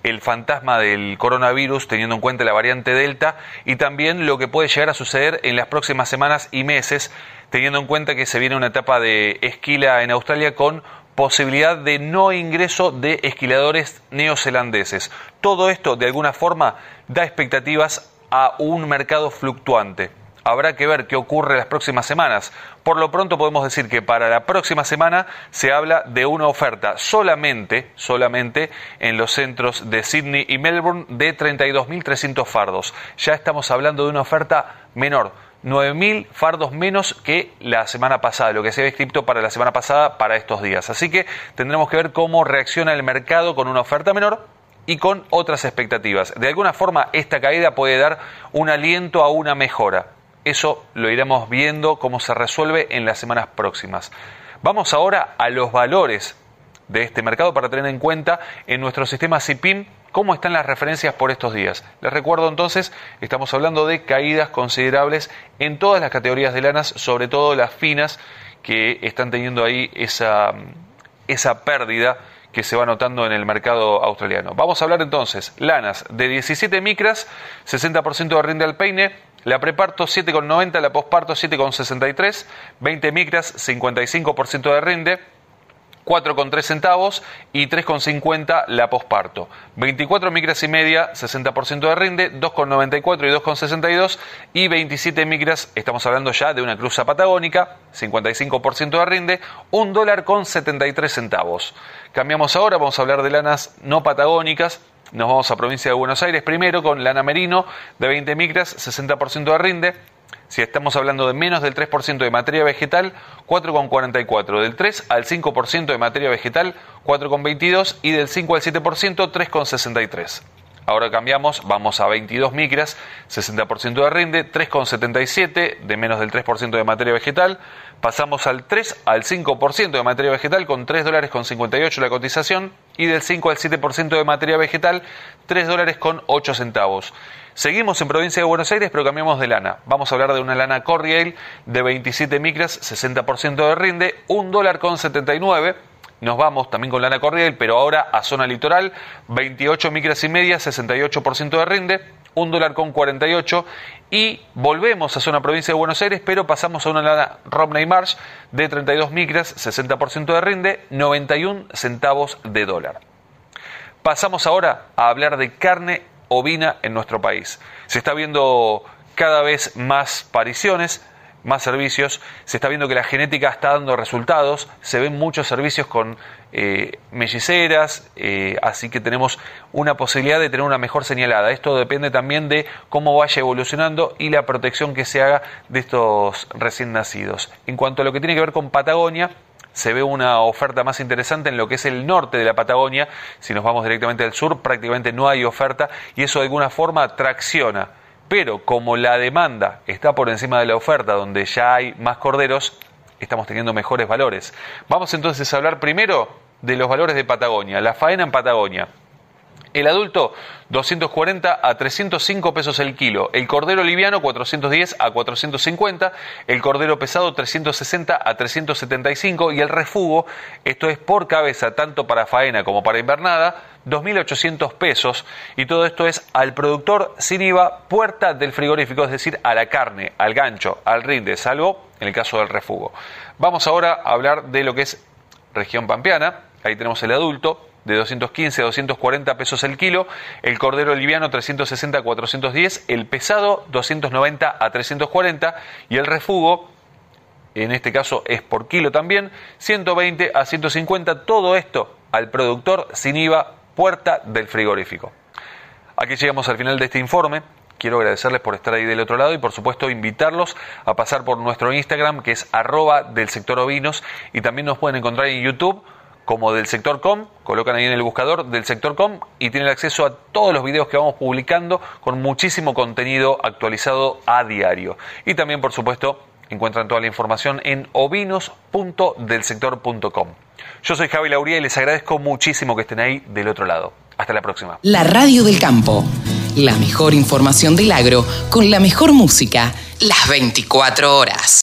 el 0.05 0.21
fantasma 0.21 0.79
del 0.79 1.17
coronavirus 1.19 1.89
teniendo 1.89 2.15
en 2.15 2.21
cuenta 2.21 2.45
la 2.45 2.53
variante 2.53 2.93
Delta 2.93 3.39
y 3.65 3.77
también 3.77 4.27
lo 4.27 4.39
que 4.39 4.47
puede 4.47 4.69
llegar 4.69 4.91
a 4.91 4.95
suceder 4.95 5.41
en 5.43 5.57
las 5.57 5.67
próximas 5.67 6.09
semanas 6.09 6.49
y 6.53 6.63
meses 6.63 7.11
teniendo 7.51 7.79
en 7.79 7.87
cuenta 7.87 8.15
que 8.15 8.27
se 8.27 8.39
viene 8.39 8.57
una 8.57 8.69
etapa 8.69 9.01
de 9.01 9.39
esquila 9.41 10.03
en 10.03 10.11
Australia 10.11 10.55
con 10.55 10.83
posibilidad 11.15 11.77
de 11.77 11.99
no 11.99 12.33
ingreso 12.33 12.91
de 12.91 13.21
esquiladores 13.23 14.03
neozelandeses. 14.11 15.11
Todo 15.41 15.71
esto 15.71 15.97
de 15.97 16.07
alguna 16.07 16.33
forma 16.33 16.77
da 17.09 17.25
expectativas 17.25 18.13
a 18.31 18.55
un 18.59 18.89
mercado 18.89 19.31
fluctuante. 19.31 20.24
Habrá 20.45 20.77
que 20.77 20.87
ver 20.87 21.07
qué 21.07 21.17
ocurre 21.17 21.57
las 21.57 21.67
próximas 21.67 22.05
semanas. 22.05 22.53
Por 22.83 22.99
lo 22.99 23.11
pronto 23.11 23.39
podemos 23.39 23.65
decir 23.65 23.89
que 23.89 24.03
para 24.03 24.29
la 24.29 24.45
próxima 24.45 24.85
semana 24.85 25.27
se 25.51 25.73
habla 25.73 26.03
de 26.07 26.27
una 26.27 26.47
oferta 26.47 26.99
solamente, 26.99 27.91
solamente 27.95 28.71
en 29.01 29.17
los 29.17 29.33
centros 29.33 29.89
de 29.89 30.03
Sydney 30.03 30.45
y 30.47 30.59
Melbourne 30.59 31.07
de 31.09 31.35
32.300 31.35 32.45
fardos. 32.45 32.95
Ya 33.17 33.33
estamos 33.33 33.71
hablando 33.71 34.05
de 34.05 34.11
una 34.11 34.21
oferta 34.21 34.89
menor. 34.95 35.33
9.000 35.65 36.27
fardos 36.31 36.73
menos 36.73 37.15
que 37.15 37.51
la 37.59 37.87
semana 37.87 38.21
pasada, 38.21 38.53
lo 38.53 38.63
que 38.63 38.71
se 38.71 38.83
había 38.83 38.91
escrito 38.91 39.25
para 39.25 39.41
la 39.41 39.49
semana 39.49 39.73
pasada 39.73 40.19
para 40.19 40.37
estos 40.37 40.61
días. 40.61 40.91
Así 40.91 41.11
que 41.11 41.25
tendremos 41.55 41.89
que 41.89 41.97
ver 41.97 42.13
cómo 42.13 42.45
reacciona 42.45 42.93
el 42.93 43.03
mercado 43.03 43.55
con 43.55 43.67
una 43.67 43.81
oferta 43.81 44.13
menor 44.13 44.47
y 44.85 44.99
con 44.99 45.25
otras 45.31 45.65
expectativas. 45.65 46.35
De 46.37 46.49
alguna 46.49 46.75
forma 46.75 47.09
esta 47.15 47.41
caída 47.41 47.75
puede 47.75 47.97
dar 47.97 48.19
un 48.53 48.69
aliento 48.69 49.25
a 49.25 49.31
una 49.31 49.55
mejora. 49.55 50.14
Eso 50.45 50.85
lo 50.95 51.11
iremos 51.11 51.49
viendo 51.49 51.99
cómo 51.99 52.21
se 52.21 52.35
resuelve 52.35 52.89
en 52.91 53.05
las 53.05 53.19
semanas 53.19 53.49
próximas. 53.55 54.13
Vamos 54.63 54.93
ahora 54.93 55.35
a 55.39 55.49
los 55.49 55.73
valores 55.73 56.37
de 56.89 57.03
este 57.03 57.23
mercado 57.23 57.55
para 57.55 57.69
tener 57.69 57.87
en 57.87 57.99
cuenta 57.99 58.41
en 58.67 58.81
nuestro 58.81 59.07
sistema 59.07 59.41
CIPIM 59.41 59.87
cómo 60.13 60.35
están 60.35 60.53
las 60.53 60.67
referencias 60.67 61.15
por 61.15 61.31
estos 61.31 61.55
días. 61.55 61.85
Les 62.01 62.13
recuerdo 62.13 62.49
entonces, 62.49 62.93
estamos 63.21 63.53
hablando 63.55 63.87
de 63.87 64.05
caídas 64.05 64.51
considerables 64.51 65.31
en 65.59 65.79
todas 65.79 66.01
las 66.01 66.11
categorías 66.11 66.55
de 66.55 66.61
lanas, 66.61 66.89
sobre 66.89 67.27
todo 67.27 67.55
las 67.55 67.73
finas 67.73 68.21
que 68.63 69.01
están 69.03 69.31
teniendo 69.31 69.65
ahí 69.65 69.91
esa, 69.95 70.53
esa 71.27 71.65
pérdida 71.65 72.19
que 72.53 72.63
se 72.63 72.77
va 72.77 72.87
notando 72.87 73.27
en 73.27 73.33
el 73.33 73.45
mercado 73.45 74.05
australiano. 74.05 74.55
Vamos 74.55 74.81
a 74.81 74.85
hablar 74.85 75.03
entonces, 75.03 75.53
lanas 75.59 76.05
de 76.09 76.29
17 76.29 76.81
micras, 76.81 77.29
60% 77.67 78.29
de 78.29 78.43
rinde 78.43 78.65
al 78.65 78.77
peine, 78.77 79.17
la 79.45 79.61
preparto 79.61 80.05
7,90, 80.05 80.81
la 80.81 80.93
posparto 80.93 81.35
7,63, 81.35 82.47
20 82.81 83.13
micras, 83.13 83.55
55% 83.69 84.75
de 84.75 84.81
rinde, 84.81 85.21
4,3 86.05 86.63
centavos 86.63 87.23
y 87.53 87.67
3,50 87.67 88.65
la 88.69 88.91
posparto. 88.91 89.49
24 89.77 90.31
micras 90.31 90.63
y 90.63 90.69
media, 90.69 91.13
60% 91.13 91.81
de 91.81 91.95
rinde, 91.95 92.33
2,94 92.33 93.29
y 93.29 93.33
2,62 93.33 94.19
y 94.53 94.69
27 94.69 95.27
micras, 95.27 95.73
estamos 95.75 96.05
hablando 96.07 96.33
ya 96.33 96.53
de 96.55 96.63
una 96.63 96.77
cruza 96.77 97.05
patagónica, 97.05 97.77
55% 97.95 98.91
de 98.91 99.05
rinde, 99.05 99.41
1 99.71 99.93
dólar 99.93 100.25
con 100.25 100.45
73 100.45 101.13
centavos. 101.13 101.75
Cambiamos 102.13 102.55
ahora, 102.57 102.77
vamos 102.77 102.99
a 102.99 103.03
hablar 103.03 103.23
de 103.23 103.31
lanas 103.31 103.77
no 103.83 104.03
patagónicas, 104.03 104.81
nos 105.15 105.29
vamos 105.29 105.51
a 105.51 105.57
provincia 105.57 105.91
de 105.91 105.95
Buenos 105.95 106.23
Aires 106.25 106.43
primero 106.43 106.83
con 106.83 107.05
lana 107.05 107.23
merino 107.23 107.65
de 108.01 108.09
20 108.09 108.35
micras, 108.35 108.77
60% 108.77 109.45
de 109.45 109.59
rinde. 109.59 109.95
Si 110.49 110.61
estamos 110.61 110.97
hablando 110.97 111.27
de 111.29 111.35
menos 111.35 111.63
del 111.63 111.75
3% 111.75 112.19
de 112.19 112.31
materia 112.31 112.65
vegetal, 112.65 113.13
4,44. 113.47 114.61
Del 114.61 114.75
3 114.75 115.07
al 115.09 115.25
5% 115.25 115.87
de 115.87 115.99
materia 115.99 116.31
vegetal, 116.31 116.75
4,22. 117.05 117.97
Y 118.03 118.11
del 118.11 118.29
5 118.29 118.57
al 118.57 118.61
7%, 118.61 119.33
3,63. 119.33 120.43
Ahora 120.87 121.11
cambiamos, 121.11 121.63
vamos 121.65 121.99
a 122.01 122.07
22 122.09 122.53
micras, 122.53 122.99
60% 123.31 124.05
de 124.05 124.11
rinde, 124.11 124.53
3,77 124.53 125.79
de 125.79 125.97
menos 125.97 126.21
del 126.21 126.31
3% 126.31 126.77
de 126.77 126.85
materia 126.85 127.15
vegetal. 127.15 127.59
Pasamos 128.03 128.47
al 128.47 128.65
3 128.65 129.01
al 129.07 129.23
5% 129.23 129.93
de 129.93 130.03
materia 130.03 130.31
vegetal 130.31 130.67
con 130.67 130.85
3 130.85 131.07
dólares 131.07 131.31
con 131.31 131.47
58 131.47 132.03
la 132.03 132.11
cotización 132.11 132.71
y 132.99 133.07
del 133.07 133.23
5 133.23 133.49
al 133.49 133.57
7% 133.57 134.09
de 134.11 134.25
materia 134.25 134.59
vegetal 134.59 135.03
3 135.47 135.67
dólares 135.67 135.97
con 135.97 136.23
8 136.27 136.53
centavos. 136.53 137.15
Seguimos 137.55 137.99
en 138.03 138.09
provincia 138.09 138.43
de 138.43 138.47
Buenos 138.47 138.71
Aires, 138.71 138.91
pero 138.91 139.05
cambiamos 139.05 139.41
de 139.41 139.47
lana. 139.47 139.79
Vamos 139.87 140.13
a 140.13 140.17
hablar 140.17 140.35
de 140.35 140.41
una 140.41 140.55
lana 140.55 140.85
Corriel 140.85 141.35
de 141.65 141.81
27 141.81 142.41
micras, 142.41 142.79
60% 142.83 143.55
de 143.55 143.75
rinde, 143.75 144.15
1 144.29 144.51
dólar 144.51 144.79
con 144.81 144.99
79 144.99 145.94
nos 146.21 146.37
vamos 146.37 146.71
también 146.71 146.91
con 146.91 147.03
lana 147.03 147.21
corriel, 147.21 147.57
pero 147.57 147.79
ahora 147.79 148.09
a 148.13 148.23
zona 148.23 148.47
litoral, 148.47 148.93
28 149.29 149.91
micras 149.91 150.23
y 150.25 150.29
media, 150.29 150.57
68% 150.57 151.51
de 151.51 151.65
rinde, 151.65 152.01
1 152.35 152.53
dólar 152.53 152.75
con 152.75 152.93
48 152.93 153.65
y 154.11 154.41
volvemos 154.55 155.17
a 155.17 155.21
zona 155.21 155.41
provincia 155.41 155.73
de 155.73 155.79
Buenos 155.79 156.01
Aires, 156.03 156.21
pero 156.25 156.47
pasamos 156.47 156.87
a 156.87 156.91
una 156.91 157.03
lana 157.03 157.39
Romney 157.45 157.87
Marsh 157.87 158.17
de 158.53 158.69
32 158.69 159.11
micras, 159.11 159.55
60% 159.57 160.27
de 160.27 160.41
rinde, 160.41 160.85
91 160.91 161.67
centavos 161.73 162.39
de 162.45 162.67
dólar. 162.67 163.01
Pasamos 164.03 164.47
ahora 164.47 164.87
a 164.97 165.09
hablar 165.09 165.37
de 165.37 165.55
carne 165.55 166.03
ovina 166.29 166.77
en 166.83 166.95
nuestro 166.95 167.21
país. 167.21 167.61
Se 167.87 167.99
está 167.99 168.15
viendo 168.15 168.85
cada 169.15 169.43
vez 169.43 169.77
más 169.77 170.29
pariciones, 170.31 171.05
más 171.45 171.63
servicios, 171.63 172.21
se 172.45 172.57
está 172.57 172.69
viendo 172.69 172.89
que 172.89 172.95
la 172.95 173.05
genética 173.05 173.51
está 173.51 173.73
dando 173.73 173.97
resultados, 173.97 174.69
se 174.81 174.99
ven 174.99 175.19
muchos 175.19 175.47
servicios 175.47 175.87
con 175.87 176.17
eh, 176.53 176.99
melliceras, 177.13 178.11
eh, 178.17 178.57
así 178.63 178.89
que 178.89 179.01
tenemos 179.01 179.39
una 179.73 179.97
posibilidad 179.97 180.41
de 180.41 180.51
tener 180.51 180.65
una 180.65 180.79
mejor 180.79 181.05
señalada. 181.05 181.51
Esto 181.51 181.77
depende 181.77 182.11
también 182.11 182.49
de 182.49 182.67
cómo 182.89 183.17
vaya 183.17 183.41
evolucionando 183.41 184.17
y 184.19 184.31
la 184.31 184.47
protección 184.47 184.95
que 184.95 185.05
se 185.05 185.23
haga 185.23 185.43
de 185.69 185.81
estos 185.81 186.49
recién 186.55 186.93
nacidos. 186.93 187.53
En 187.67 187.77
cuanto 187.77 188.03
a 188.03 188.05
lo 188.05 188.13
que 188.13 188.21
tiene 188.21 188.35
que 188.35 188.41
ver 188.41 188.53
con 188.53 188.71
Patagonia, 188.71 189.31
se 189.73 189.93
ve 189.93 190.03
una 190.03 190.41
oferta 190.41 190.85
más 190.85 191.01
interesante 191.01 191.49
en 191.49 191.57
lo 191.57 191.69
que 191.69 191.75
es 191.75 191.85
el 191.85 192.07
norte 192.07 192.39
de 192.39 192.45
la 192.45 192.55
Patagonia. 192.55 193.09
Si 193.41 193.53
nos 193.53 193.65
vamos 193.65 193.83
directamente 193.85 194.25
al 194.25 194.33
sur, 194.33 194.63
prácticamente 194.63 195.13
no 195.13 195.29
hay 195.29 195.45
oferta 195.45 195.91
y 196.15 196.23
eso 196.23 196.39
de 196.39 196.45
alguna 196.45 196.71
forma 196.71 197.17
tracciona 197.17 197.89
pero 198.29 198.65
como 198.65 198.97
la 198.97 199.19
demanda 199.19 199.81
está 199.87 200.15
por 200.15 200.29
encima 200.29 200.61
de 200.61 200.67
la 200.67 200.77
oferta, 200.77 201.15
donde 201.15 201.45
ya 201.45 201.75
hay 201.75 201.95
más 201.99 202.19
corderos, 202.19 202.79
estamos 203.21 203.47
teniendo 203.47 203.73
mejores 203.73 204.09
valores. 204.09 204.55
Vamos 204.89 205.13
entonces 205.15 205.53
a 205.53 205.57
hablar 205.57 205.81
primero 205.81 206.29
de 206.63 206.77
los 206.77 206.89
valores 206.89 207.15
de 207.15 207.25
Patagonia, 207.25 207.81
la 207.81 207.95
faena 207.95 208.23
en 208.23 208.31
Patagonia. 208.31 208.89
El 209.75 209.89
adulto 209.89 210.33
240 210.69 211.59
a 211.61 211.77
305 211.77 212.55
pesos 212.55 212.79
el 212.79 212.95
kilo, 212.95 213.31
el 213.33 213.49
cordero 213.49 213.83
liviano 213.83 214.23
410 214.23 214.95
a 215.01 215.11
450, 215.11 216.13
el 216.47 216.63
cordero 216.63 216.97
pesado 217.01 217.35
360 217.35 218.21
a 218.25 218.37
375 218.37 219.51
y 219.51 219.61
el 219.61 219.69
refugo, 219.69 220.27
esto 220.65 220.89
es 220.89 220.97
por 220.97 221.27
cabeza 221.27 221.75
tanto 221.75 222.07
para 222.07 222.25
faena 222.27 222.63
como 222.63 222.85
para 222.85 223.01
invernada, 223.01 223.63
2.800 223.87 224.75
pesos. 224.75 225.25
Y 225.57 225.67
todo 225.67 225.87
esto 225.87 226.07
es 226.07 226.25
al 226.33 226.55
productor 226.55 227.13
sin 227.19 227.43
IVA 227.43 227.89
puerta 227.89 228.33
del 228.33 228.53
frigorífico, 228.53 229.03
es 229.03 229.11
decir, 229.11 229.41
a 229.43 229.57
la 229.57 229.67
carne, 229.67 230.13
al 230.19 230.35
gancho, 230.35 230.79
al 230.85 231.03
rinde, 231.03 231.37
salvo 231.37 231.89
en 231.99 232.07
el 232.07 232.15
caso 232.15 232.39
del 232.39 232.49
refugo. 232.49 232.93
Vamos 233.39 233.67
ahora 233.67 233.95
a 234.05 234.13
hablar 234.13 234.53
de 234.53 234.63
lo 234.63 234.73
que 234.73 234.83
es 234.83 235.05
región 235.53 235.89
pampeana, 235.89 236.43
ahí 236.63 236.77
tenemos 236.77 237.03
el 237.03 237.11
adulto, 237.11 237.74
de 237.85 237.95
215 237.97 238.63
a 238.63 238.65
240 238.65 239.37
pesos 239.37 239.65
el 239.65 239.77
kilo, 239.77 240.07
el 240.43 240.59
cordero 240.59 240.95
liviano 240.95 241.31
360 241.31 241.99
a 241.99 242.03
410, 242.03 242.85
el 242.89 243.07
pesado 243.07 243.65
290 243.71 244.57
a 244.59 244.71
340 244.71 245.55
y 245.89 245.97
el 245.97 246.07
refugo, 246.07 246.71
en 247.55 247.73
este 247.73 247.93
caso 247.93 248.23
es 248.27 248.43
por 248.43 248.69
kilo 248.69 248.91
también, 248.91 249.31
120 249.59 250.33
a 250.35 250.45
150, 250.45 251.25
todo 251.25 251.57
esto 251.57 251.97
al 252.13 252.31
productor 252.31 252.89
sin 252.93 253.17
IVA, 253.17 253.55
puerta 253.75 254.23
del 254.25 254.49
frigorífico. 254.49 255.13
Aquí 255.97 256.17
llegamos 256.17 256.49
al 256.49 256.57
final 256.57 256.79
de 256.79 256.87
este 256.87 256.99
informe. 256.99 257.43
Quiero 257.79 257.99
agradecerles 257.99 258.41
por 258.41 258.55
estar 258.55 258.73
ahí 258.75 258.85
del 258.85 259.01
otro 259.01 259.17
lado 259.17 259.33
y 259.33 259.39
por 259.39 259.53
supuesto 259.53 259.91
invitarlos 259.91 260.57
a 260.85 260.95
pasar 260.95 261.25
por 261.25 261.39
nuestro 261.39 261.73
Instagram 261.73 262.23
que 262.23 262.31
es 262.33 262.49
arroba 262.53 263.03
del 263.03 263.29
sector 263.29 263.59
ovinos 263.59 264.03
y 264.33 264.41
también 264.41 264.67
nos 264.67 264.79
pueden 264.79 264.97
encontrar 264.97 265.27
en 265.27 265.45
YouTube 265.45 265.85
como 266.25 266.53
del 266.53 266.67
sector 266.67 267.01
com, 267.01 267.27
colocan 267.43 267.75
ahí 267.77 267.85
en 267.85 267.93
el 267.93 268.03
buscador 268.03 268.47
del 268.47 268.65
sector 268.65 268.95
com 268.95 269.21
y 269.39 269.51
tienen 269.51 269.69
acceso 269.69 270.07
a 270.07 270.17
todos 270.17 270.55
los 270.55 270.65
videos 270.65 270.89
que 270.89 270.97
vamos 270.97 271.15
publicando 271.15 271.81
con 272.01 272.23
muchísimo 272.23 272.75
contenido 272.75 273.39
actualizado 273.43 274.21
a 274.27 274.45
diario. 274.45 274.97
Y 275.25 275.35
también, 275.35 275.61
por 275.61 275.73
supuesto, 275.73 276.21
encuentran 276.51 276.87
toda 276.89 277.01
la 277.01 277.07
información 277.07 277.61
en 277.65 277.89
ovinos.delsector.com. 277.93 280.29
Yo 280.83 280.95
soy 280.95 281.09
Javi 281.09 281.29
Lauría 281.29 281.59
y 281.59 281.61
les 281.61 281.77
agradezco 281.77 282.19
muchísimo 282.19 282.75
que 282.77 282.83
estén 282.83 283.01
ahí 283.01 283.23
del 283.29 283.49
otro 283.49 283.67
lado. 283.67 283.93
Hasta 284.17 284.33
la 284.33 284.43
próxima. 284.43 284.79
La 284.83 285.03
Radio 285.03 285.43
del 285.45 285.59
Campo. 285.59 286.05
La 286.57 286.77
mejor 286.77 287.15
información 287.15 287.75
del 287.75 287.91
agro 287.91 288.25
con 288.49 288.71
la 288.71 288.79
mejor 288.79 289.13
música 289.13 289.75
las 290.01 290.29
24 290.29 291.19
horas. 291.19 291.63